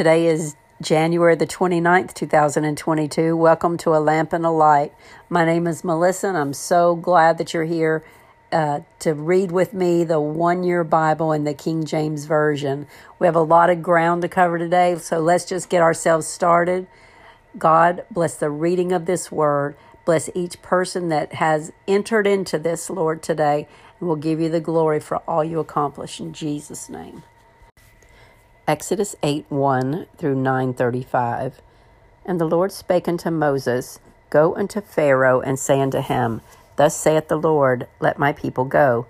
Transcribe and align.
Today 0.00 0.28
is 0.28 0.56
January 0.80 1.36
the 1.36 1.46
29th, 1.46 2.14
2022. 2.14 3.36
Welcome 3.36 3.76
to 3.76 3.94
A 3.94 4.00
Lamp 4.00 4.32
and 4.32 4.46
a 4.46 4.50
Light. 4.50 4.94
My 5.28 5.44
name 5.44 5.66
is 5.66 5.84
Melissa, 5.84 6.28
and 6.28 6.38
I'm 6.38 6.54
so 6.54 6.96
glad 6.96 7.36
that 7.36 7.52
you're 7.52 7.64
here 7.64 8.02
uh, 8.50 8.80
to 9.00 9.12
read 9.12 9.52
with 9.52 9.74
me 9.74 10.04
the 10.04 10.18
one 10.18 10.64
year 10.64 10.84
Bible 10.84 11.32
in 11.32 11.44
the 11.44 11.52
King 11.52 11.84
James 11.84 12.24
Version. 12.24 12.86
We 13.18 13.26
have 13.26 13.36
a 13.36 13.42
lot 13.42 13.68
of 13.68 13.82
ground 13.82 14.22
to 14.22 14.28
cover 14.30 14.58
today, 14.58 14.96
so 14.96 15.18
let's 15.18 15.44
just 15.44 15.68
get 15.68 15.82
ourselves 15.82 16.26
started. 16.26 16.86
God 17.58 18.06
bless 18.10 18.36
the 18.36 18.48
reading 18.48 18.92
of 18.92 19.04
this 19.04 19.30
word. 19.30 19.76
Bless 20.06 20.30
each 20.34 20.62
person 20.62 21.10
that 21.10 21.34
has 21.34 21.72
entered 21.86 22.26
into 22.26 22.58
this, 22.58 22.88
Lord, 22.88 23.22
today, 23.22 23.68
and 23.98 24.08
we'll 24.08 24.16
give 24.16 24.40
you 24.40 24.48
the 24.48 24.60
glory 24.60 24.98
for 24.98 25.18
all 25.28 25.44
you 25.44 25.58
accomplish 25.58 26.20
in 26.20 26.32
Jesus' 26.32 26.88
name. 26.88 27.22
Exodus 28.70 29.16
8 29.24 29.46
1 29.48 30.06
through 30.16 30.36
9:35. 30.36 31.54
And 32.24 32.40
the 32.40 32.44
Lord 32.44 32.70
spake 32.70 33.08
unto 33.08 33.28
Moses, 33.28 33.98
Go 34.30 34.54
unto 34.54 34.80
Pharaoh 34.80 35.40
and 35.40 35.58
say 35.58 35.80
unto 35.80 36.00
him, 36.00 36.40
Thus 36.76 36.94
saith 36.94 37.26
the 37.26 37.36
Lord, 37.36 37.88
Let 37.98 38.16
my 38.16 38.32
people 38.32 38.64
go, 38.64 39.06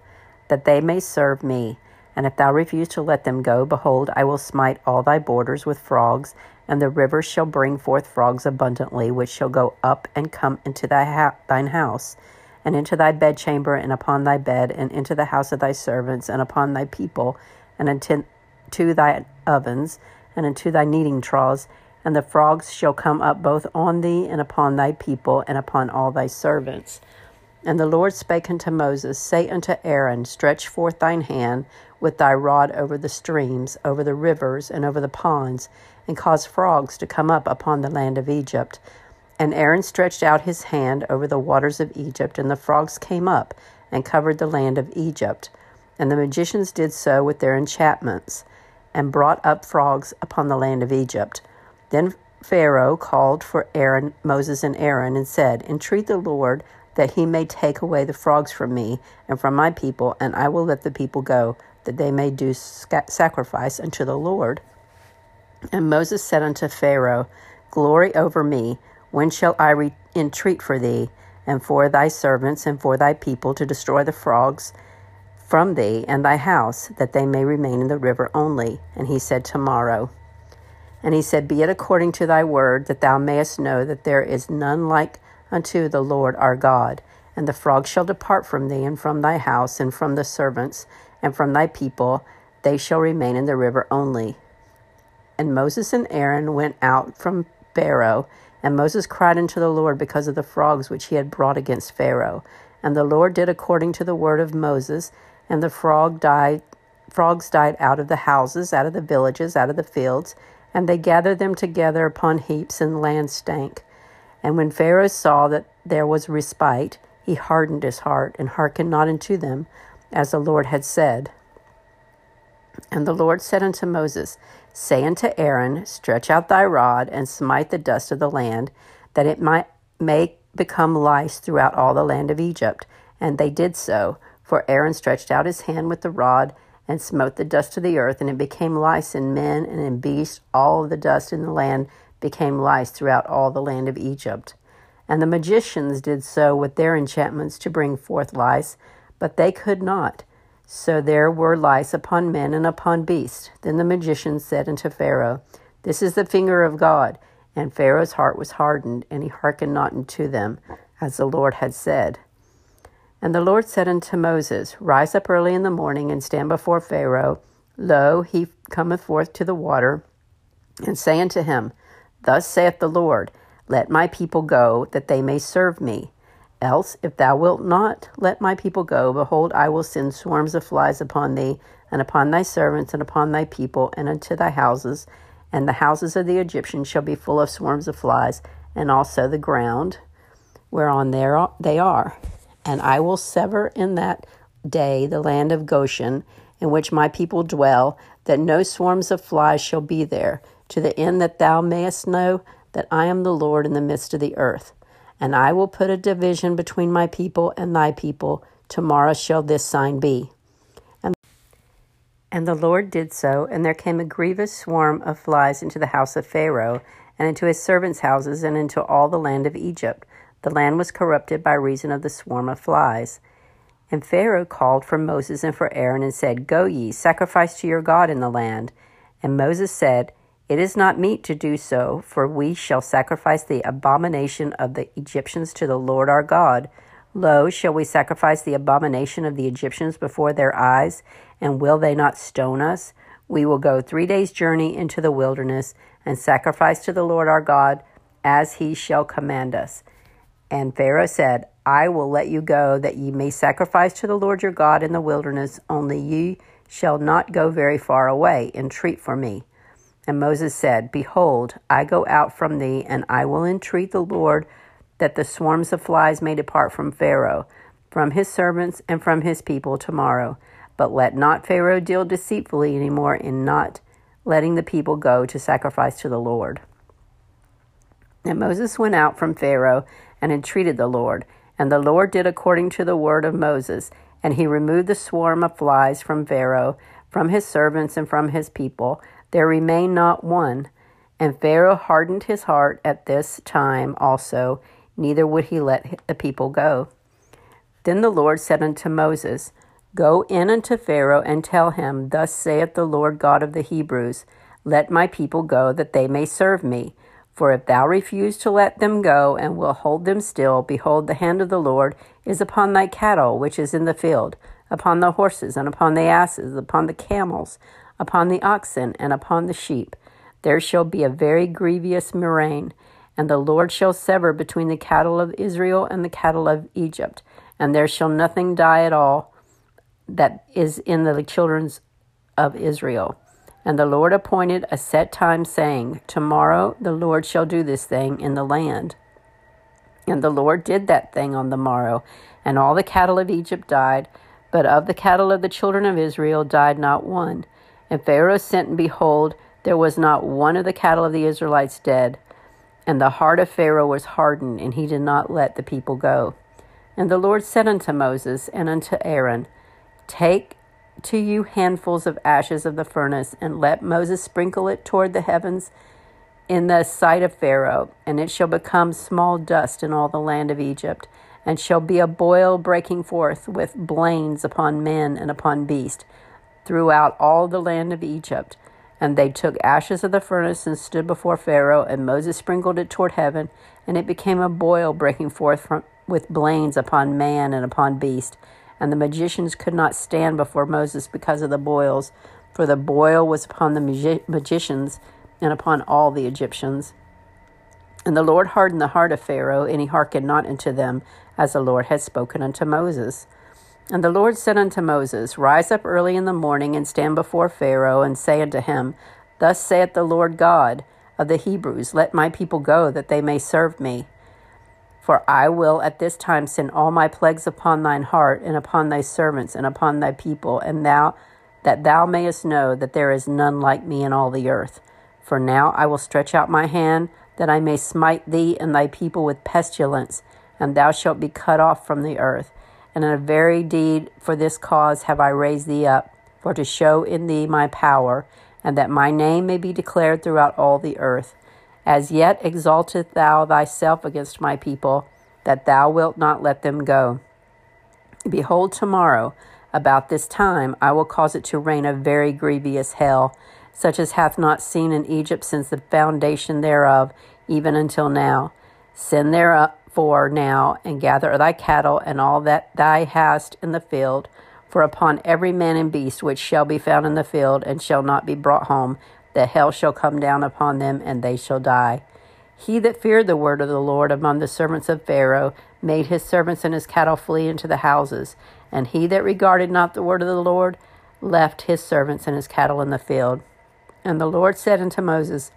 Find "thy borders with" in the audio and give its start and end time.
5.02-5.78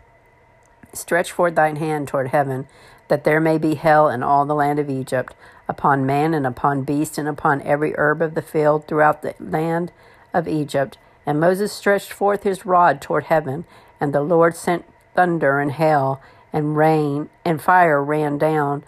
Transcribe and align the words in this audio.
Stretch 0.94 1.32
forth 1.32 1.56
thine 1.56 1.77
hand 1.77 2.08
toward 2.08 2.27
heaven, 2.30 2.68
that 3.08 3.24
there 3.24 3.42
may 3.42 3.58
be 3.58 3.75
hell 3.75 4.10
in 4.10 4.24
all 4.24 4.46
the 4.46 4.56
land 4.56 4.80
of 4.80 4.89
Egypt, 4.89 5.34
upon 5.68 6.06
man 6.06 6.34
and 6.34 6.46
upon 6.46 6.84
beast 6.84 7.18
and 7.18 7.27
upon 7.27 7.62
every 7.63 7.94
herb 7.98 8.22
of 8.22 8.36
the 8.36 8.42
field 8.42 8.88
throughout 8.88 9.22
the 9.22 9.36
land 9.39 9.92
of 10.34 10.48
Egypt, 10.48 10.98
and 11.25 11.39
Moses 11.39 11.72
stretched 11.72 12.12
forth 12.12 12.44
his 12.44 12.65
rod 12.65 13.01
toward 13.01 13.25
heaven, 13.25 13.65
and 14.00 14.13
the 14.13 14.22
Lord 14.22 14.56
sent 14.56 14.86
thunder 15.15 15.60
and 15.60 15.72
hail, 15.72 16.22
and 16.51 16.77
rain 16.77 17.30
and 17.46 17.62
fire 17.62 18.03
ran 18.03 18.38
down 18.38 18.84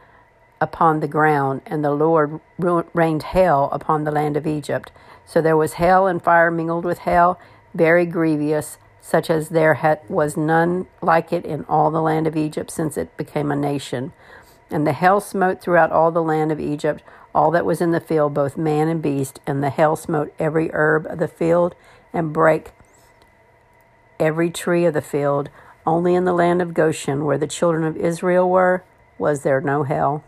upon 0.62 1.00
the 1.00 1.08
ground, 1.08 1.62
and 1.66 1.84
the 1.84 1.92
Lord 1.92 2.40
rained 2.58 3.24
hail 3.24 3.70
upon 3.72 4.04
the 4.04 4.12
land 4.12 4.38
of 4.38 4.48
Egypt. 4.48 4.92
So 5.26 5.42
there 5.42 5.58
was 5.58 5.74
hail 5.74 6.08
and 6.08 6.22
fire 6.22 6.52
mingled 6.52 6.86
with 6.86 7.00
hail, 7.00 7.40
very 7.74 8.06
grievous, 8.06 8.78
such 9.02 9.30
as 9.30 9.50
there 9.50 9.76
had, 9.76 10.00
was 10.10 10.36
none 10.36 10.88
like 11.02 11.32
it 11.32 11.46
in 11.46 11.64
all 11.66 11.92
the 11.92 12.02
land 12.02 12.26
of 12.26 12.36
Egypt 12.36 12.72
since 12.72 12.98
it 12.98 13.16
became 13.18 13.52
a 13.52 13.56
nation. 13.56 14.14
And 14.72 14.86
the 14.86 14.94
hail 14.94 15.20
smote 15.20 15.62
throughout 15.62 15.92
all 15.92 16.12
the 16.12 16.24
land 16.24 16.52
of 16.52 16.60
Egypt, 16.60 17.04
all 17.34 17.52
that 17.52 17.66
was 17.66 17.82
in 17.82 17.92
the 17.92 18.00
field, 18.00 18.34
both 18.34 18.58
man 18.58 18.88
and 18.88 19.02
beast, 19.02 19.40
and 19.46 19.64
the 19.64 19.70
hail 19.70 19.96
smote 19.96 20.34
every 20.40 20.70
herb 20.74 21.06
of 21.06 21.20
the 21.20 21.28
field 21.28 21.76
and 22.14 22.34
brake 22.34 22.72
every 24.20 24.50
tree 24.50 24.86
of 24.86 24.94
the 24.94 25.02
field. 25.02 25.50
Only 25.86 26.16
in 26.16 26.26
the 26.26 26.34
land 26.34 26.62
of 26.62 26.74
Goshen, 26.74 27.26
where 27.26 27.38
the 27.38 27.46
children 27.46 27.84
of 27.84 27.96
Israel 27.98 28.50
were, 28.50 28.84
was 29.20 29.44
there 29.44 29.62
no 29.62 29.84
hail. 29.84 30.24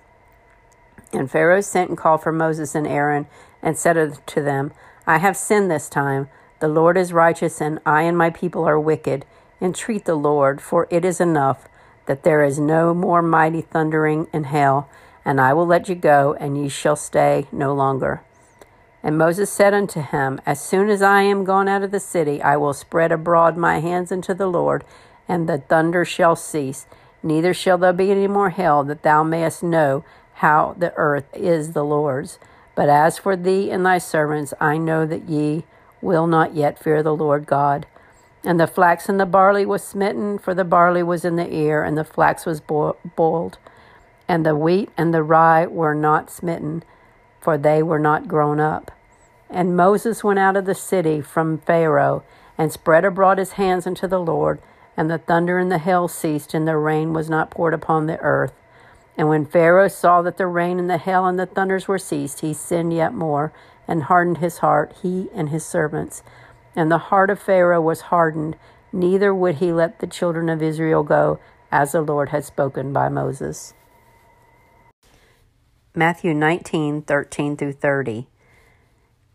And 1.12 1.32
Pharaoh 1.32 1.62
sent 1.62 1.89
and 1.89 1.98
called 1.98 2.22
for 2.22 2.32
Moses 2.32 2.75
and 2.75 2.86
Aaron, 2.86 3.27
and 3.62 3.77
said 3.77 4.20
to 4.27 4.41
them, 4.41 4.72
I 5.08 5.17
have 5.17 5.36
sinned 5.36 5.72
this 5.72 5.89
time. 5.89 6.29
The 6.60 6.67
Lord 6.67 6.98
is 6.98 7.13
righteous, 7.13 7.60
and 7.60 7.79
I 7.86 8.03
and 8.03 8.17
my 8.17 8.29
people 8.29 8.65
are 8.65 8.79
wicked. 8.79 9.25
Entreat 9.62 10.06
the 10.06 10.15
Lord, 10.15 10.62
for 10.62 10.88
it 10.91 11.03
is 11.03 11.20
enough 11.20 11.67
that 12.08 12.24
there 12.24 12.44
is 12.44 12.60
no 12.60 12.94
more 12.94 13.22
mighty 13.22 13.62
thundering 13.62 14.28
in 14.34 14.46
hail, 14.46 14.90
and 15.24 15.40
I 15.40 15.54
will 15.54 15.68
let 15.68 15.88
you 15.88 15.96
go, 15.96 16.36
and 16.40 16.58
ye 16.58 16.70
shall 16.70 16.96
stay 16.96 17.48
no 17.52 17.74
longer. 17.74 18.22
And 19.04 19.18
Moses 19.18 19.50
said 19.50 19.74
unto 19.74 20.02
him, 20.02 20.42
As 20.46 20.60
soon 20.60 20.90
as 20.90 21.02
I 21.02 21.22
am 21.22 21.44
gone 21.44 21.68
out 21.68 21.84
of 21.84 21.92
the 21.92 22.00
city, 22.00 22.42
I 22.42 22.58
will 22.58 22.74
spread 22.74 23.12
abroad 23.12 23.56
my 23.56 23.80
hands 23.80 24.12
unto 24.12 24.34
the 24.34 24.48
Lord, 24.48 24.84
and 25.28 25.48
the 25.48 25.60
thunder 25.60 26.04
shall 26.04 26.36
cease. 26.36 26.88
Neither 27.22 27.54
shall 27.54 27.78
there 27.78 27.94
be 27.94 28.12
any 28.12 28.28
more 28.28 28.50
hail, 28.50 28.84
that 28.86 29.04
thou 29.04 29.24
mayest 29.24 29.62
know 29.64 30.04
how 30.36 30.76
the 30.78 30.94
earth 30.96 31.26
is 31.34 31.74
the 31.74 31.84
Lord's. 31.84 32.40
But 32.76 32.90
as 32.90 33.18
for 33.18 33.36
thee 33.36 33.72
and 33.72 33.86
thy 33.86 33.98
servants, 33.98 34.54
I 34.60 34.78
know 34.78 35.06
that 35.06 35.28
ye 35.28 35.66
will 36.02 36.28
not 36.28 36.56
yet 36.56 36.78
fear 36.78 37.02
the 37.02 37.16
Lord 37.16 37.46
God. 37.46 37.86
And 38.48 38.62
the 38.62 38.66
flax 38.66 39.10
and 39.10 39.20
the 39.20 39.25
barley 39.25 39.66
was 39.66 39.84
smitten, 39.84 40.39
for 40.39 40.54
the 40.54 40.63
barley 40.63 41.04
was 41.04 41.25
in 41.25 41.36
the 41.36 41.54
ear, 41.54 41.84
and 41.84 41.98
the 41.98 42.06
flax 42.06 42.46
was 42.46 42.62
boiled. 42.62 43.58
And 44.25 44.46
the 44.46 44.56
wheat 44.56 44.89
and 44.98 45.13
the 45.13 45.22
rye 45.22 45.68
were 45.68 45.94
not 45.94 46.32
smitten, 46.32 46.84
for 47.42 47.58
they 47.58 47.84
were 47.84 48.00
not 48.00 48.30
grown 48.30 48.62
up. 48.62 48.89
And 49.50 49.75
Moses 49.75 50.24
went 50.24 50.39
out 50.39 50.56
of 50.56 50.63
the 50.63 50.74
city 50.74 51.20
from 51.20 51.58
Pharaoh, 51.58 52.24
and 52.58 52.72
spread 52.72 53.04
abroad 53.04 53.38
his 53.38 53.51
hands 53.54 53.86
unto 53.86 54.08
the 54.08 54.18
Lord, 54.18 54.62
and 54.96 55.12
the 55.12 55.18
thunder 55.18 55.58
and 55.58 55.70
the 55.70 55.77
hail 55.77 56.08
ceased, 56.08 56.54
and 56.54 56.66
the 56.66 56.77
rain 56.77 57.12
was 57.12 57.30
not 57.30 57.51
poured 57.51 57.74
upon 57.74 58.06
the 58.06 58.18
earth. 58.22 58.54
And 59.18 59.27
when 59.27 59.46
Pharaoh 59.46 59.89
saw 59.89 60.22
that 60.22 60.38
the 60.38 60.48
rain 60.48 60.80
and 60.80 60.89
the 60.89 60.98
hail 60.98 61.25
and 61.25 61.38
the 61.38 61.48
thunders 61.48 61.89
were 61.89 62.00
ceased, 62.00 62.39
he 62.39 62.54
sinned 62.54 62.94
yet 62.94 63.13
more 63.13 63.51
and 63.89 64.04
hardened 64.04 64.38
his 64.38 64.60
heart, 64.60 64.96
he 65.01 65.27
and 65.34 65.50
his 65.50 65.66
servants. 65.66 66.24
And 66.77 66.91
the 66.91 67.10
heart 67.10 67.31
of 67.31 67.39
Pharaoh 67.41 67.81
was 67.81 68.01
hardened, 68.01 68.55
neither 68.93 69.34
would 69.34 69.55
he 69.55 69.74
let 69.74 70.00
the 70.00 70.05
children 70.05 70.48
of 70.48 70.62
Israel 70.62 71.01
go, 71.01 71.39
as 71.72 71.91
the 71.91 72.01
Lord 72.01 72.29
had 72.29 72.46
spoken 72.46 72.93
by 72.93 73.10
Moses. 73.10 73.74
Matthew 75.96 76.36
19, 76.36 77.01
13 77.01 77.57
through 77.57 77.74
30. 77.74 78.27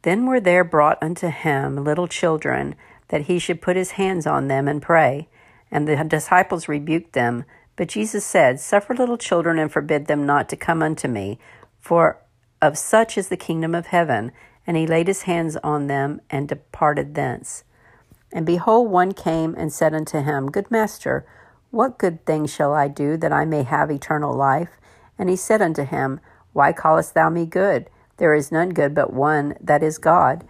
Then 0.02 0.26
were 0.26 0.38
there 0.38 0.62
brought 0.62 1.02
unto 1.02 1.30
him 1.30 1.82
little 1.82 2.06
children, 2.06 2.76
that 3.08 3.22
he 3.22 3.40
should 3.40 3.60
put 3.60 3.76
his 3.76 3.92
hands 3.92 4.24
on 4.24 4.46
them 4.46 4.68
and 4.68 4.80
pray. 4.80 5.28
And 5.68 5.88
the 5.88 5.96
disciples 6.04 6.68
rebuked 6.68 7.12
them. 7.12 7.44
But 7.74 7.88
Jesus 7.88 8.24
said, 8.24 8.60
Suffer 8.60 8.94
little 8.94 9.18
children 9.18 9.58
and 9.58 9.72
forbid 9.72 10.06
them 10.06 10.24
not 10.24 10.48
to 10.50 10.56
come 10.56 10.80
unto 10.80 11.08
me, 11.08 11.40
for 11.80 12.18
of 12.60 12.78
such 12.78 13.18
is 13.18 13.28
the 13.28 13.36
kingdom 13.36 13.74
of 13.74 13.86
heaven. 13.86 14.30
And 14.66 14.76
he 14.76 14.86
laid 14.86 15.08
his 15.08 15.22
hands 15.22 15.56
on 15.62 15.86
them 15.86 16.20
and 16.30 16.48
departed 16.48 17.14
thence. 17.14 17.64
And 18.32 18.46
behold, 18.46 18.90
one 18.90 19.12
came 19.12 19.54
and 19.56 19.72
said 19.72 19.94
unto 19.94 20.20
him, 20.22 20.50
Good 20.50 20.70
master, 20.70 21.26
what 21.70 21.98
good 21.98 22.24
thing 22.24 22.46
shall 22.46 22.72
I 22.72 22.88
do 22.88 23.16
that 23.16 23.32
I 23.32 23.44
may 23.44 23.62
have 23.62 23.90
eternal 23.90 24.34
life? 24.34 24.70
And 25.18 25.28
he 25.28 25.36
said 25.36 25.62
unto 25.62 25.84
him, 25.84 26.20
Why 26.52 26.72
callest 26.72 27.14
thou 27.14 27.28
me 27.30 27.46
good? 27.46 27.88
There 28.16 28.34
is 28.34 28.52
none 28.52 28.70
good 28.70 28.94
but 28.94 29.12
one, 29.12 29.54
that 29.60 29.82
is 29.82 29.98
God. 29.98 30.44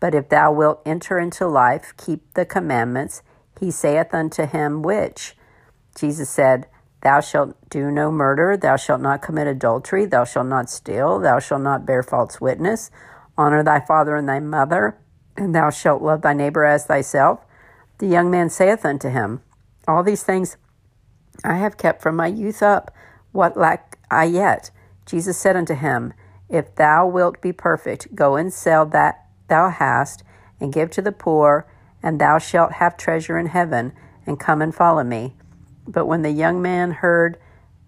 But 0.00 0.14
if 0.14 0.28
thou 0.28 0.52
wilt 0.52 0.82
enter 0.84 1.18
into 1.18 1.46
life, 1.46 1.94
keep 1.96 2.34
the 2.34 2.44
commandments. 2.44 3.22
He 3.58 3.70
saith 3.70 4.12
unto 4.12 4.46
him, 4.46 4.82
Which? 4.82 5.36
Jesus 5.96 6.28
said, 6.28 6.66
Thou 7.02 7.20
shalt 7.20 7.56
do 7.70 7.90
no 7.90 8.10
murder, 8.10 8.56
thou 8.56 8.76
shalt 8.76 9.00
not 9.00 9.22
commit 9.22 9.46
adultery, 9.46 10.06
thou 10.06 10.24
shalt 10.24 10.46
not 10.46 10.70
steal, 10.70 11.18
thou 11.18 11.38
shalt 11.38 11.62
not 11.62 11.86
bear 11.86 12.02
false 12.02 12.40
witness, 12.40 12.90
honor 13.36 13.62
thy 13.62 13.80
father 13.80 14.16
and 14.16 14.28
thy 14.28 14.40
mother, 14.40 14.98
and 15.36 15.54
thou 15.54 15.70
shalt 15.70 16.02
love 16.02 16.22
thy 16.22 16.32
neighbor 16.32 16.64
as 16.64 16.86
thyself. 16.86 17.40
The 17.98 18.06
young 18.06 18.30
man 18.30 18.50
saith 18.50 18.84
unto 18.84 19.08
him, 19.08 19.42
All 19.86 20.02
these 20.02 20.22
things 20.22 20.56
I 21.44 21.54
have 21.54 21.76
kept 21.76 22.02
from 22.02 22.16
my 22.16 22.26
youth 22.26 22.62
up. 22.62 22.94
What 23.32 23.56
lack 23.56 23.98
I 24.10 24.24
yet? 24.24 24.70
Jesus 25.06 25.36
said 25.36 25.56
unto 25.56 25.74
him, 25.74 26.12
If 26.48 26.74
thou 26.74 27.06
wilt 27.06 27.40
be 27.40 27.52
perfect, 27.52 28.14
go 28.14 28.36
and 28.36 28.52
sell 28.52 28.86
that 28.86 29.26
thou 29.48 29.70
hast, 29.70 30.22
and 30.60 30.72
give 30.72 30.90
to 30.90 31.02
the 31.02 31.12
poor, 31.12 31.66
and 32.02 32.20
thou 32.20 32.38
shalt 32.38 32.72
have 32.72 32.96
treasure 32.96 33.38
in 33.38 33.46
heaven, 33.46 33.92
and 34.26 34.40
come 34.40 34.62
and 34.62 34.74
follow 34.74 35.02
me. 35.02 35.34
But 35.86 36.06
when 36.06 36.22
the 36.22 36.30
young 36.30 36.62
man 36.62 36.92
heard 36.92 37.38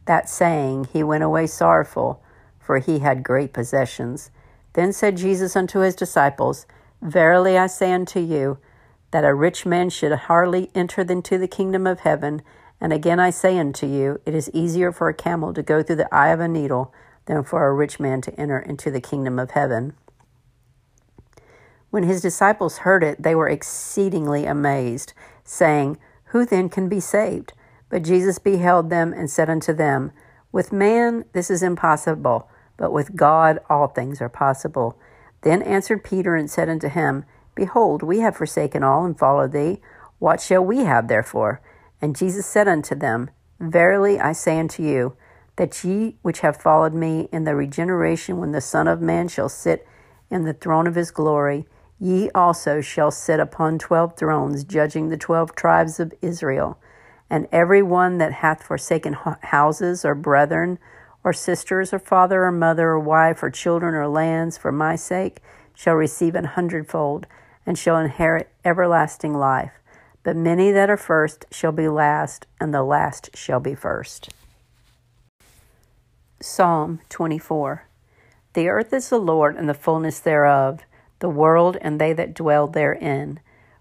that 0.07 0.29
saying, 0.29 0.89
he 0.93 1.03
went 1.03 1.25
away 1.25 1.47
sorrowful, 1.47 2.23
for 2.59 2.79
he 2.79 2.99
had 2.99 3.23
great 3.23 3.53
possessions. 3.53 4.31
Then 4.77 4.93
said 4.93 5.17
Jesus 5.17 5.57
unto 5.57 5.81
his 5.81 5.97
disciples, 5.97 6.67
Verily 7.01 7.57
I 7.57 7.67
say 7.67 7.93
unto 7.93 8.21
you, 8.21 8.59
that 9.11 9.25
a 9.25 9.35
rich 9.35 9.65
man 9.65 9.89
should 9.89 10.13
hardly 10.13 10.71
enter 10.75 11.01
into 11.01 11.39
the 11.39 11.49
kingdom 11.49 11.87
of 11.87 12.01
heaven. 12.01 12.43
And 12.79 12.93
again 12.93 13.19
I 13.19 13.31
say 13.31 13.59
unto 13.59 13.87
you, 13.87 14.21
it 14.27 14.35
is 14.35 14.51
easier 14.53 14.93
for 14.93 15.09
a 15.09 15.15
camel 15.15 15.55
to 15.55 15.63
go 15.63 15.83
through 15.83 15.97
the 15.97 16.15
eye 16.15 16.29
of 16.29 16.41
a 16.41 16.47
needle 16.47 16.93
than 17.25 17.43
for 17.43 17.67
a 17.67 17.73
rich 17.73 17.99
man 17.99 18.21
to 18.21 18.39
enter 18.39 18.59
into 18.59 18.91
the 18.91 19.01
kingdom 19.01 19.39
of 19.39 19.53
heaven. 19.53 19.95
When 21.89 22.03
his 22.03 22.21
disciples 22.21 22.79
heard 22.79 23.03
it, 23.03 23.23
they 23.23 23.35
were 23.35 23.49
exceedingly 23.49 24.45
amazed, 24.45 25.15
saying, 25.43 25.97
Who 26.27 26.45
then 26.45 26.69
can 26.69 26.91
be 26.91 27.01
saved? 27.01 27.55
But 27.89 28.03
Jesus 28.03 28.39
beheld 28.39 28.91
them 28.91 29.15
and 29.15 29.31
said 29.31 29.49
unto 29.49 29.73
them, 29.73 30.13
With 30.53 30.71
man 30.71 31.25
this 31.33 31.49
is 31.49 31.63
impossible, 31.63 32.51
but 32.77 32.93
with 32.93 33.17
God 33.17 33.59
all 33.69 33.89
things 33.89 34.21
are 34.21 34.29
possible. 34.29 34.99
Then 35.43 35.63
answered 35.63 36.05
Peter 36.05 36.35
and 36.37 36.51
said 36.51 36.69
unto 36.69 36.89
him, 36.89 37.25
Behold, 37.55 38.03
we 38.03 38.21
have 38.21 38.37
forsaken 38.37 38.83
all 38.83 39.05
and 39.05 39.19
followed 39.19 39.53
thee. 39.53 39.81
What 40.19 40.41
shall 40.41 40.65
we 40.65 40.85
have 40.85 41.09
therefore? 41.09 41.61
And 42.03 42.17
Jesus 42.17 42.47
said 42.47 42.69
unto 42.69 42.95
them, 42.95 43.31
Verily 43.59 44.21
I 44.21 44.33
say 44.33 44.59
unto 44.59 44.83
you, 44.83 45.17
that 45.57 45.83
ye 45.85 46.17
which 46.23 46.41
have 46.41 46.57
followed 46.57 46.93
me 46.93 47.29
in 47.33 47.45
the 47.45 47.57
regeneration 47.57 48.39
when 48.39 48.53
the 48.53 48.61
Son 48.61 48.87
of 48.87 49.01
Man 49.01 49.29
shall 49.29 49.49
sit 49.49 49.87
in 50.31 50.45
the 50.45 50.53
throne 50.53 50.87
of 50.87 50.95
his 50.95 51.11
glory, 51.11 51.67
ye 51.99 52.31
also 52.35 52.83
shall 52.83 53.11
sit 53.11 53.41
upon 53.41 53.79
twelve 53.79 54.17
thrones, 54.17 54.65
judging 54.65 55.09
the 55.09 55.17
twelve 55.17 55.55
tribes 55.55 55.99
of 55.99 56.13
Israel. 56.21 56.79
And 57.31 57.49
every 57.51 57.83
one 57.83 58.19
that 58.19 58.33
hath 58.35 58.63
forsaken 58.63 59.17
houses, 59.43 60.05
or 60.05 60.15
brethren, 60.15 60.79
or 61.27 61.33
sisters, 61.33 61.93
or 61.93 61.99
father, 61.99 62.45
or 62.45 62.53
mother, 62.53 62.91
or 62.91 63.01
wife, 63.01 63.43
or 63.43 63.51
children, 63.51 63.97
or 63.97 64.07
lands, 64.07 64.57
for 64.57 64.71
my 64.71 64.95
sake, 64.95 65.41
shall 65.75 65.97
receive 65.97 66.37
an 66.37 66.45
hundredfold, 66.45 67.27
and 67.67 67.77
shall 67.77 67.99
inherit 67.99 68.49
everlasting 68.65 69.35
life. 69.35 69.73
But 70.23 70.37
many 70.37 70.71
that 70.71 70.89
are 70.89 70.97
first 70.97 71.45
shall 71.51 71.73
be 71.73 71.89
last, 71.89 72.47
and 72.61 72.73
the 72.73 72.85
last 72.85 73.37
shall 73.37 73.59
be 73.59 73.75
first. 73.75 74.29
Psalm 76.41 77.01
24 77.09 77.89
The 78.53 78.69
earth 78.69 78.93
is 78.93 79.11
the 79.11 79.19
Lord, 79.19 79.57
and 79.57 79.69
the 79.69 79.75
fullness 79.75 80.21
thereof, 80.21 80.83
the 81.19 81.29
world, 81.29 81.77
and 81.81 82.01
they 82.01 82.13
that 82.13 82.35
dwell 82.35 82.69
therein. 82.69 83.41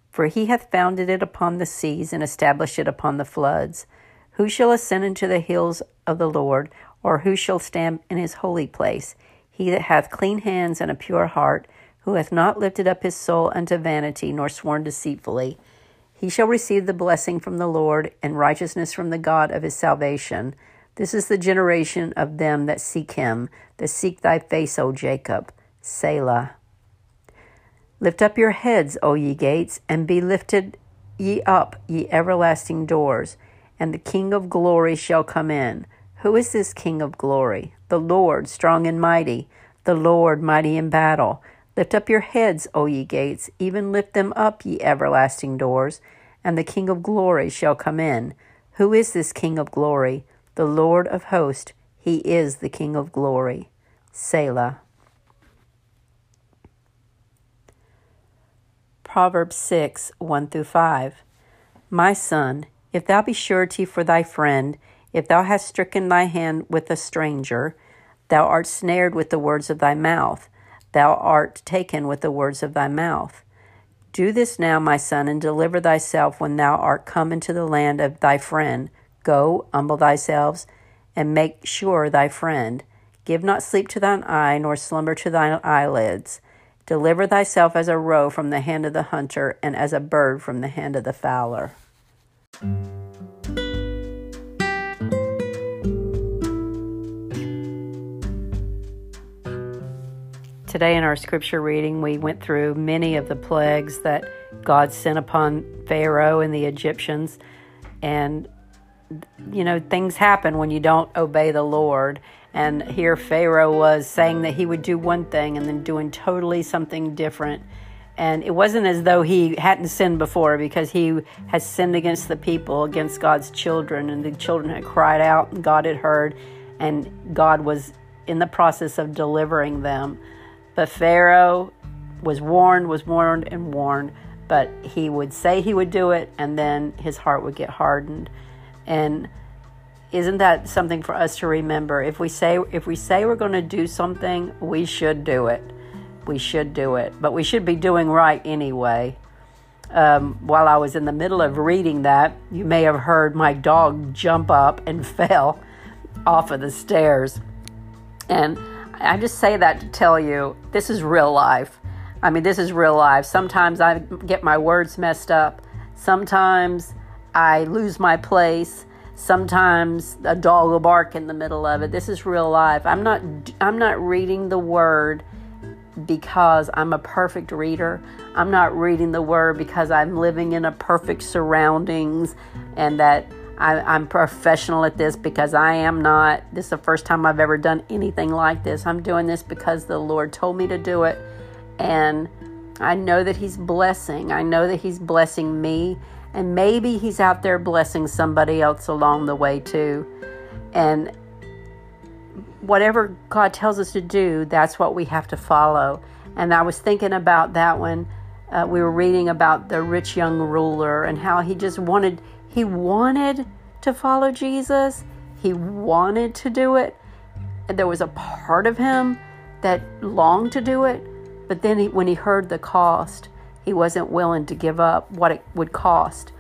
For 0.10 0.25
he 0.25 0.48
hath 0.48 0.72
founded 0.72 1.12
it 1.12 1.22
upon 1.22 1.60
the 1.60 1.68
seas 1.68 2.12
and 2.12 2.24
established 2.24 2.80
it 2.80 2.88
upon 2.88 3.18
the 3.18 3.24
floods. 3.24 3.86
Who 4.32 4.50
shall 4.50 4.72
ascend 4.72 5.04
into 5.04 5.28
the 5.28 5.40
hills 5.40 5.84
of 6.08 6.18
the 6.18 6.30
Lord, 6.30 6.70
or 7.06 7.20
who 7.20 7.36
shall 7.36 7.60
stand 7.60 8.00
in 8.10 8.18
his 8.18 8.34
holy 8.34 8.66
place? 8.66 9.14
He 9.52 9.70
that 9.70 9.84
hath 9.84 10.10
clean 10.10 10.40
hands 10.40 10.82
and 10.82 10.90
a 10.90 10.96
pure 10.96 11.28
heart, 11.28 11.68
who 12.00 12.16
hath 12.16 12.32
not 12.32 12.58
lifted 12.58 12.88
up 12.88 13.04
his 13.04 13.14
soul 13.14 13.52
unto 13.54 13.78
vanity, 13.78 14.32
nor 14.32 14.50
sworn 14.50 14.84
deceitfully. 14.84 15.60
He 16.16 16.30
shall 16.30 16.48
receive 16.48 16.88
the 16.88 16.96
blessing 16.96 17.40
from 17.40 17.60
the 17.60 17.68
Lord, 17.68 18.12
and 18.24 18.40
righteousness 18.40 18.92
from 18.92 19.12
the 19.12 19.20
God 19.20 19.52
of 19.52 19.62
his 19.62 19.76
salvation. 19.76 20.56
This 20.96 21.14
is 21.14 21.28
the 21.28 21.38
generation 21.38 22.12
of 22.14 22.40
them 22.40 22.66
that 22.66 22.82
seek 22.82 23.12
him, 23.12 23.50
that 23.78 23.92
seek 23.92 24.22
thy 24.22 24.40
face, 24.40 24.80
O 24.80 24.92
Jacob. 24.92 25.54
Selah. 25.82 26.56
Lift 28.00 28.24
up 28.24 28.36
your 28.36 28.52
heads, 28.52 28.98
O 29.04 29.14
ye 29.14 29.36
gates, 29.36 29.80
and 29.88 30.08
be 30.08 30.22
lifted 30.22 30.76
ye 31.20 31.44
up, 31.44 31.76
ye 31.88 32.08
everlasting 32.10 32.88
doors, 32.88 33.38
and 33.80 33.94
the 33.94 34.00
King 34.00 34.34
of 34.34 34.50
glory 34.50 34.96
shall 34.96 35.24
come 35.24 35.52
in. 35.52 35.86
Who 36.25 36.36
is 36.36 36.53
this 36.53 36.74
King 36.74 37.03
of 37.03 37.20
glory? 37.20 37.75
The 37.89 38.00
Lord, 38.00 38.48
strong 38.48 38.88
and 38.88 39.00
mighty, 39.00 39.48
the 39.84 39.94
Lord, 39.94 40.41
mighty 40.41 40.75
in 40.75 40.89
battle. 40.89 41.44
Lift 41.77 41.94
up 41.94 42.10
your 42.10 42.22
heads, 42.22 42.67
O 42.74 42.88
ye 42.88 43.05
gates, 43.05 43.51
even 43.60 43.91
lift 43.91 44.13
them 44.13 44.34
up, 44.36 44.65
ye 44.65 44.82
everlasting 44.82 45.55
doors, 45.58 46.01
and 46.44 46.58
the 46.58 46.63
King 46.63 46.89
of 46.89 47.03
glory 47.03 47.51
shall 47.51 47.75
come 47.75 48.00
in. 48.00 48.34
Who 48.77 48.91
is 48.91 49.13
this 49.13 49.32
King 49.32 49.60
of 49.60 49.70
glory? 49.70 50.25
The 50.55 50.65
Lord 50.65 51.08
of 51.10 51.25
hosts, 51.25 51.74
he 52.00 52.22
is 52.22 52.55
the 52.55 52.70
King 52.70 52.96
of 52.96 53.12
glory. 53.12 53.70
Selah. 54.12 54.79
Proverbs 59.03 59.55
6 59.58 60.12
1 60.17 60.48
through 60.48 60.63
5. 60.63 61.17
My 61.91 62.13
son, 62.13 62.65
if 62.91 63.05
thou 63.05 63.22
be 63.22 63.32
surety 63.32 63.86
for 63.86 64.03
thy 64.03 64.24
friend, 64.24 64.79
if 65.16 65.30
thou 65.30 65.44
hast 65.44 65.66
stricken 65.66 66.10
thy 66.10 66.26
hand 66.26 66.66
with 66.68 66.92
a 66.92 66.98
stranger, 66.98 67.74
thou 68.28 68.46
art 68.46 68.68
snared 68.68 69.16
with 69.16 69.30
the 69.30 69.40
words 69.40 69.70
of 69.70 69.80
thy 69.80 69.94
mouth, 69.94 70.50
thou 70.92 71.14
art 71.14 71.62
taken 71.64 72.06
with 72.06 72.20
the 72.20 72.30
words 72.30 72.62
of 72.62 72.74
thy 72.74 72.90
mouth. 72.90 73.42
Do 74.12 74.34
this 74.34 74.60
now, 74.60 74.78
my 74.78 74.98
son, 74.98 75.30
and 75.30 75.42
deliver 75.42 75.80
thyself 75.80 76.42
when 76.42 76.58
thou 76.58 76.76
art 76.76 77.06
come 77.06 77.32
into 77.32 77.54
the 77.54 77.66
land 77.66 78.02
of 78.02 78.20
thy 78.20 78.38
friend. 78.38 78.90
Go, 79.24 79.70
humble 79.74 79.96
thyself, 79.96 80.66
and 81.16 81.34
make 81.34 81.66
sure 81.66 82.10
thy 82.10 82.28
friend. 82.28 82.84
Give 83.24 83.42
not 83.42 83.64
sleep 83.64 83.88
to 83.90 84.02
thine 84.02 84.24
eye, 84.24 84.58
nor 84.58 84.76
slumber 84.76 85.16
to 85.16 85.30
thine 85.30 85.62
eyelids. 85.64 86.42
Deliver 86.86 87.26
thyself 87.26 87.78
as 87.78 87.88
a 87.88 87.98
roe 87.98 88.30
from 88.30 88.50
the 88.50 88.60
hand 88.60 88.86
of 88.86 88.92
the 88.92 89.04
hunter, 89.04 89.58
and 89.64 89.78
as 89.78 89.94
a 89.94 90.02
bird 90.02 90.44
from 90.44 90.60
the 90.60 90.68
hand 90.68 90.98
of 90.98 91.06
the 91.06 91.14
fowler. 91.14 91.72
Today, 100.75 100.98
in 100.98 101.05
our 101.05 101.15
scripture 101.15 101.62
reading, 101.62 102.01
we 102.01 102.17
went 102.17 102.44
through 102.44 102.75
many 102.75 103.15
of 103.15 103.29
the 103.29 103.36
plagues 103.38 104.00
that 104.00 104.25
God 104.62 104.91
sent 104.91 105.17
upon 105.17 105.63
Pharaoh 105.88 106.41
and 106.41 106.53
the 106.53 106.65
Egyptians. 106.65 107.39
And, 108.01 108.50
you 109.53 109.63
know, 109.63 109.79
things 109.79 110.17
happen 110.17 110.58
when 110.58 110.72
you 110.72 110.82
don't 110.82 111.10
obey 111.15 111.51
the 111.51 111.63
Lord. 111.63 112.20
And 112.53 112.84
here 112.84 113.15
Pharaoh 113.15 113.72
was 113.72 114.05
saying 114.05 114.41
that 114.41 114.55
he 114.55 114.65
would 114.65 114.82
do 114.82 114.98
one 114.98 115.24
thing 115.24 115.55
and 115.55 115.65
then 115.65 115.82
doing 115.82 116.12
totally 116.12 116.62
something 116.62 117.15
different. 117.15 117.63
And 118.17 118.44
it 118.44 118.53
wasn't 118.53 118.86
as 118.86 119.03
though 119.03 119.22
he 119.22 119.55
hadn't 119.55 119.88
sinned 119.88 120.20
before 120.20 120.58
because 120.58 120.91
he 120.91 121.22
has 121.48 121.65
sinned 121.65 121.96
against 121.96 122.27
the 122.27 122.36
people, 122.36 122.84
against 122.84 123.22
God's 123.22 123.50
children, 123.50 124.10
and 124.10 124.25
the 124.25 124.32
children 124.32 124.75
had 124.75 124.84
cried 124.84 125.22
out 125.22 125.53
and 125.53 125.63
God 125.63 125.86
had 125.86 125.96
heard, 125.96 126.36
and 126.82 127.34
God 127.34 127.62
was 127.62 127.94
in 128.27 128.39
the 128.39 128.48
process 128.48 128.98
of 128.98 129.15
delivering 129.15 129.82
them. 129.82 130.20
But 130.75 130.89
Pharaoh 130.89 131.72
was 132.22 132.41
warned, 132.41 132.88
was 132.88 133.05
warned, 133.08 133.48
and 133.51 133.74
warned, 133.74 134.12
but 134.48 134.70
he 134.84 135.10
would 135.10 135.34
say 135.34 135.62
he 135.62 135.74
would 135.74 135.89
do 135.89 136.12
it, 136.12 136.32
and 136.38 136.60
then 136.60 136.94
his 137.00 137.17
heart 137.17 137.44
would 137.44 137.55
get 137.55 137.70
hardened. 137.70 138.29
And 138.86 139.29
isn't 140.12 140.38
that 140.38 140.67
something 140.67 141.01
for 141.01 141.15
us 141.15 141.38
to 141.39 141.48
remember? 141.48 142.01
If 142.01 142.20
we 142.20 142.29
say 142.29 142.60
if 142.72 142.86
we 142.86 142.96
say 142.96 143.25
we're 143.25 143.36
going 143.36 143.53
to 143.53 143.62
do 143.62 143.88
something, 143.88 144.53
we 144.60 144.86
should 144.86 145.24
do 145.24 145.48
it. 145.48 145.63
We 146.27 146.38
should 146.38 146.74
do 146.74 146.96
it, 146.96 147.13
but 147.22 147.34
we 147.34 147.44
should 147.44 147.65
be 147.65 147.75
doing 147.75 148.10
right 148.10 148.41
anyway. 148.46 149.17
Um, 149.91 150.39
while 150.41 150.67
I 150.67 150.77
was 150.77 150.96
in 150.96 151.05
the 151.05 151.12
middle 151.12 151.41
of 151.41 151.58
reading 151.58 152.01
that, 152.01 152.36
you 152.51 152.65
may 152.65 152.84
have 152.84 153.01
heard 153.01 153.36
my 153.36 153.53
dog 153.53 154.13
jump 154.13 154.50
up 154.50 154.82
and 154.88 155.05
fell 155.17 155.60
off 156.25 156.51
of 156.51 156.62
the 156.62 156.72
stairs. 156.72 157.39
And 158.27 158.58
I 159.00 159.18
just 159.18 159.40
say 159.40 159.58
that 159.58 159.80
to 159.82 159.88
tell 159.88 160.20
you 160.20 160.56
this 160.72 160.90
is 160.90 161.04
real 161.04 161.32
life. 161.32 161.80
I 162.22 162.30
mean, 162.30 162.44
this 162.44 162.58
is 162.58 162.72
real 162.74 162.96
life. 162.96 163.25
Sometimes 163.25 163.82
I 163.82 164.00
get 164.00 164.44
my 164.44 164.58
words 164.58 164.98
messed 164.98 165.32
up. 165.32 165.62
Sometimes 165.96 166.94
I 167.34 167.66
lose 167.66 168.00
my 168.00 168.18
place. 168.18 168.86
Sometimes 169.16 170.18
a 170.24 170.36
dog 170.36 170.70
will 170.70 170.80
bark 170.80 171.16
in 171.16 171.28
the 171.28 171.34
middle 171.34 171.66
of 171.66 171.82
it. 171.82 171.92
This 171.92 172.10
is 172.10 172.25
real 172.25 172.50
life. 172.50 172.86
I'm 172.86 173.04
not 173.04 173.22
I'm 173.62 173.78
not 173.78 174.02
reading 174.02 174.50
the 174.50 174.58
word 174.58 175.24
because 176.06 176.70
I'm 176.74 176.92
a 176.92 177.00
perfect 177.00 177.52
reader. 177.52 178.02
I'm 178.36 178.52
not 178.52 178.78
reading 178.78 179.12
the 179.12 179.22
word 179.22 179.58
because 179.58 179.92
I'm 179.92 180.18
living 180.18 180.52
in 180.52 180.66
a 180.66 180.72
perfect 180.72 181.24
surroundings 181.24 182.36
and 182.75 183.00
that 183.00 183.28
I, 183.58 183.96
am 183.96 184.08
professional 184.08 184.86
at 184.86 184.98
this 184.98 185.16
because 185.16 185.54
I 185.54 185.74
am 185.74 186.02
not. 186.02 186.44
This 186.54 186.66
is 186.66 186.70
the 186.72 186.78
first 186.78 187.06
time 187.06 187.26
I've 187.26 187.40
ever 187.40 187.58
done 187.58 187.84
anything 187.90 188.30
like 188.30 188.64
this. 188.64 188.86
I'm 188.86 189.02
doing 189.02 189.28
this 189.28 189.44
because 189.44 189.86
the 189.86 190.00
Lord 190.00 190.34
told 190.34 190.58
me 190.58 190.68
to 190.68 190.78
do 190.78 191.04
it. 191.04 191.18
And 191.80 192.28
I 192.80 192.96
know 192.96 193.24
that 193.24 193.38
He's 193.38 193.58
blessing. 193.58 194.32
I 194.32 194.44
know 194.44 194.68
that 194.68 194.82
He's 194.82 195.00
blessing 195.00 195.62
me. 195.62 195.98
And 196.34 196.54
maybe 196.54 196.98
He's 196.98 197.20
out 197.20 197.44
there 197.44 197.58
blessing 197.58 198.08
somebody 198.08 198.62
else 198.62 198.88
along 198.88 199.26
the 199.26 199.36
way 199.36 199.62
too. 199.62 200.06
And 200.74 201.16
whatever 202.62 203.16
God 203.29 203.53
tells 203.53 203.79
us 203.79 203.92
to 203.94 204.01
do, 204.01 204.46
that's 204.46 204.77
what 204.77 204.96
we 204.96 205.06
have 205.06 205.27
to 205.27 205.38
follow. 205.38 206.01
And 206.36 206.53
I 206.53 206.62
was 206.62 206.79
thinking 206.79 207.14
about 207.14 207.53
that 207.53 207.79
when 207.79 208.08
uh, 208.51 208.66
we 208.68 208.79
were 208.82 208.92
reading 208.92 209.29
about 209.29 209.70
the 209.70 209.82
rich 209.82 210.18
young 210.18 210.40
ruler 210.40 211.03
and 211.03 211.18
how 211.18 211.42
he 211.42 211.56
just 211.56 211.79
wanted 211.79 212.22
he 212.48 212.64
wanted 212.64 213.46
to 213.86 213.94
follow 213.94 214.32
Jesus, 214.32 215.04
he 215.42 215.54
wanted 215.54 216.36
to 216.36 216.50
do 216.50 216.76
it. 216.76 216.96
And 217.68 217.80
there 217.80 217.88
was 217.88 218.02
a 218.02 218.08
part 218.08 218.68
of 218.68 218.78
him 218.78 219.18
that 219.62 219.82
longed 220.04 220.52
to 220.52 220.62
do 220.62 220.84
it, 220.84 221.02
but 221.48 221.62
then 221.62 221.80
he, 221.80 221.88
when 221.88 222.08
he 222.08 222.14
heard 222.14 222.50
the 222.50 222.60
cost, 222.60 223.30
he 223.64 223.74
wasn't 223.74 224.12
willing 224.12 224.46
to 224.48 224.56
give 224.56 224.80
up 224.80 225.10
what 225.12 225.32
it 225.32 225.46
would 225.56 225.72
cost 225.72 226.32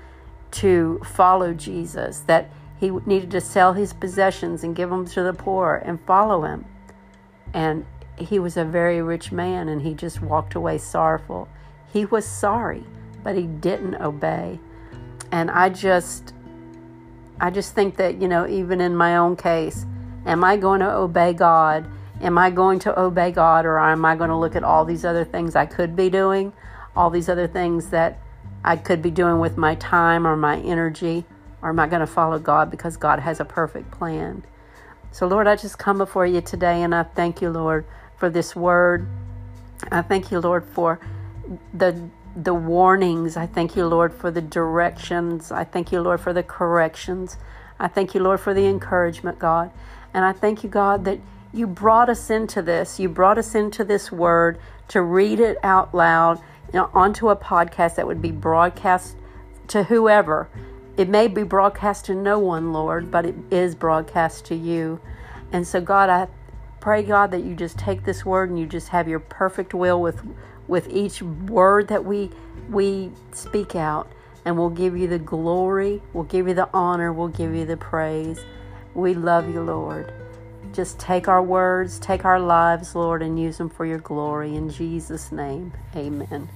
to 0.51 1.01
follow 1.03 1.53
Jesus, 1.53 2.19
that 2.21 2.49
he 2.79 2.89
needed 2.89 3.31
to 3.31 3.41
sell 3.41 3.73
his 3.73 3.93
possessions 3.93 4.63
and 4.63 4.75
give 4.75 4.89
them 4.89 5.05
to 5.07 5.23
the 5.23 5.33
poor 5.33 5.81
and 5.83 5.99
follow 6.05 6.43
him. 6.43 6.65
And 7.53 7.85
he 8.17 8.39
was 8.39 8.57
a 8.57 8.65
very 8.65 9.01
rich 9.01 9.31
man 9.31 9.69
and 9.69 9.81
he 9.81 9.93
just 9.93 10.21
walked 10.21 10.55
away 10.55 10.77
sorrowful. 10.77 11.47
He 11.91 12.05
was 12.05 12.25
sorry, 12.25 12.83
but 13.23 13.35
he 13.35 13.43
didn't 13.43 13.95
obey 13.95 14.59
and 15.31 15.51
I 15.51 15.69
just 15.69 16.33
I 17.39 17.49
just 17.49 17.73
think 17.73 17.97
that, 17.97 18.21
you 18.21 18.27
know, 18.27 18.47
even 18.47 18.81
in 18.81 18.95
my 18.95 19.17
own 19.17 19.35
case, 19.35 19.85
am 20.25 20.43
I 20.43 20.57
going 20.57 20.79
to 20.79 20.91
obey 20.91 21.33
God? 21.33 21.89
Am 22.21 22.37
I 22.37 22.49
going 22.49 22.79
to 22.79 22.97
obey 22.99 23.31
God 23.31 23.65
or 23.65 23.77
am 23.77 24.05
I 24.05 24.15
going 24.15 24.29
to 24.29 24.37
look 24.37 24.55
at 24.55 24.63
all 24.63 24.85
these 24.85 25.03
other 25.03 25.25
things 25.25 25.55
I 25.55 25.65
could 25.65 25.95
be 25.95 26.09
doing? 26.09 26.53
All 26.95 27.09
these 27.09 27.27
other 27.27 27.47
things 27.47 27.89
that 27.89 28.19
I 28.63 28.77
could 28.77 29.01
be 29.01 29.11
doing 29.11 29.39
with 29.39 29.57
my 29.57 29.75
time 29.75 30.25
or 30.25 30.37
my 30.37 30.59
energy? 30.59 31.25
Or 31.61 31.69
am 31.69 31.79
I 31.79 31.87
going 31.87 31.99
to 31.99 32.07
follow 32.07 32.39
God 32.39 32.71
because 32.71 32.95
God 32.95 33.19
has 33.19 33.39
a 33.39 33.45
perfect 33.45 33.91
plan? 33.91 34.43
So, 35.11 35.27
Lord, 35.27 35.47
I 35.47 35.55
just 35.55 35.77
come 35.77 35.97
before 35.97 36.25
you 36.25 36.41
today 36.41 36.81
and 36.83 36.95
I 36.95 37.03
thank 37.03 37.41
you, 37.41 37.49
Lord, 37.49 37.85
for 38.17 38.29
this 38.29 38.55
word. 38.55 39.07
I 39.91 40.01
thank 40.01 40.31
you, 40.31 40.39
Lord, 40.39 40.65
for 40.65 40.99
the 41.73 42.09
the 42.35 42.53
warnings. 42.53 43.37
I 43.37 43.45
thank 43.45 43.75
you, 43.75 43.85
Lord, 43.85 44.13
for 44.13 44.29
the 44.29 44.41
directions. 44.41 45.51
I 45.51 45.63
thank 45.63 45.91
you, 45.91 46.01
Lord, 46.01 46.19
for 46.19 46.33
the 46.33 46.43
corrections. 46.43 47.37
I 47.79 47.87
thank 47.87 48.13
you, 48.13 48.21
Lord, 48.21 48.39
for 48.39 48.53
the 48.53 48.65
encouragement, 48.65 49.39
God. 49.39 49.71
And 50.13 50.25
I 50.25 50.33
thank 50.33 50.63
you, 50.63 50.69
God, 50.69 51.05
that 51.05 51.19
you 51.53 51.67
brought 51.67 52.09
us 52.09 52.29
into 52.29 52.61
this. 52.61 52.99
You 52.99 53.09
brought 53.09 53.37
us 53.37 53.55
into 53.55 53.83
this 53.83 54.11
word 54.11 54.59
to 54.89 55.01
read 55.01 55.39
it 55.39 55.57
out 55.63 55.93
loud 55.93 56.39
you 56.73 56.79
know, 56.79 56.89
onto 56.93 57.29
a 57.29 57.35
podcast 57.35 57.95
that 57.95 58.07
would 58.07 58.21
be 58.21 58.31
broadcast 58.31 59.15
to 59.67 59.83
whoever. 59.83 60.49
It 60.97 61.09
may 61.09 61.27
be 61.27 61.43
broadcast 61.43 62.05
to 62.05 62.15
no 62.15 62.39
one, 62.39 62.73
Lord, 62.73 63.11
but 63.11 63.25
it 63.25 63.35
is 63.51 63.75
broadcast 63.75 64.45
to 64.45 64.55
you. 64.55 64.99
And 65.51 65.67
so, 65.67 65.79
God, 65.81 66.09
I 66.09 66.27
pray, 66.85 67.01
God, 67.01 67.31
that 67.31 67.43
you 67.43 67.55
just 67.55 67.79
take 67.79 68.03
this 68.03 68.23
word 68.23 68.51
and 68.51 68.59
you 68.59 68.67
just 68.67 68.89
have 68.89 69.07
your 69.07 69.19
perfect 69.19 69.73
will 69.73 69.99
with 69.99 70.21
with 70.67 70.87
each 70.87 71.19
word 71.19 71.87
that 71.87 72.05
we 72.05 72.29
we 72.69 73.11
speak 73.31 73.75
out 73.75 74.07
and 74.45 74.55
we'll 74.55 74.69
give 74.69 74.95
you 74.95 75.07
the 75.07 75.17
glory, 75.17 75.99
we'll 76.13 76.25
give 76.25 76.47
you 76.47 76.53
the 76.53 76.69
honor, 76.75 77.11
we'll 77.11 77.27
give 77.27 77.55
you 77.55 77.65
the 77.65 77.75
praise. 77.75 78.45
We 78.93 79.15
love 79.15 79.51
you, 79.51 79.63
Lord. 79.63 80.13
Just 80.73 80.99
take 80.99 81.27
our 81.27 81.41
words, 81.41 81.97
take 81.97 82.23
our 82.23 82.39
lives, 82.39 82.93
Lord, 82.93 83.23
and 83.23 83.39
use 83.39 83.57
them 83.57 83.67
for 83.69 83.87
your 83.87 83.97
glory. 83.97 84.55
In 84.55 84.69
Jesus' 84.69 85.31
name, 85.31 85.73
amen. 85.95 86.47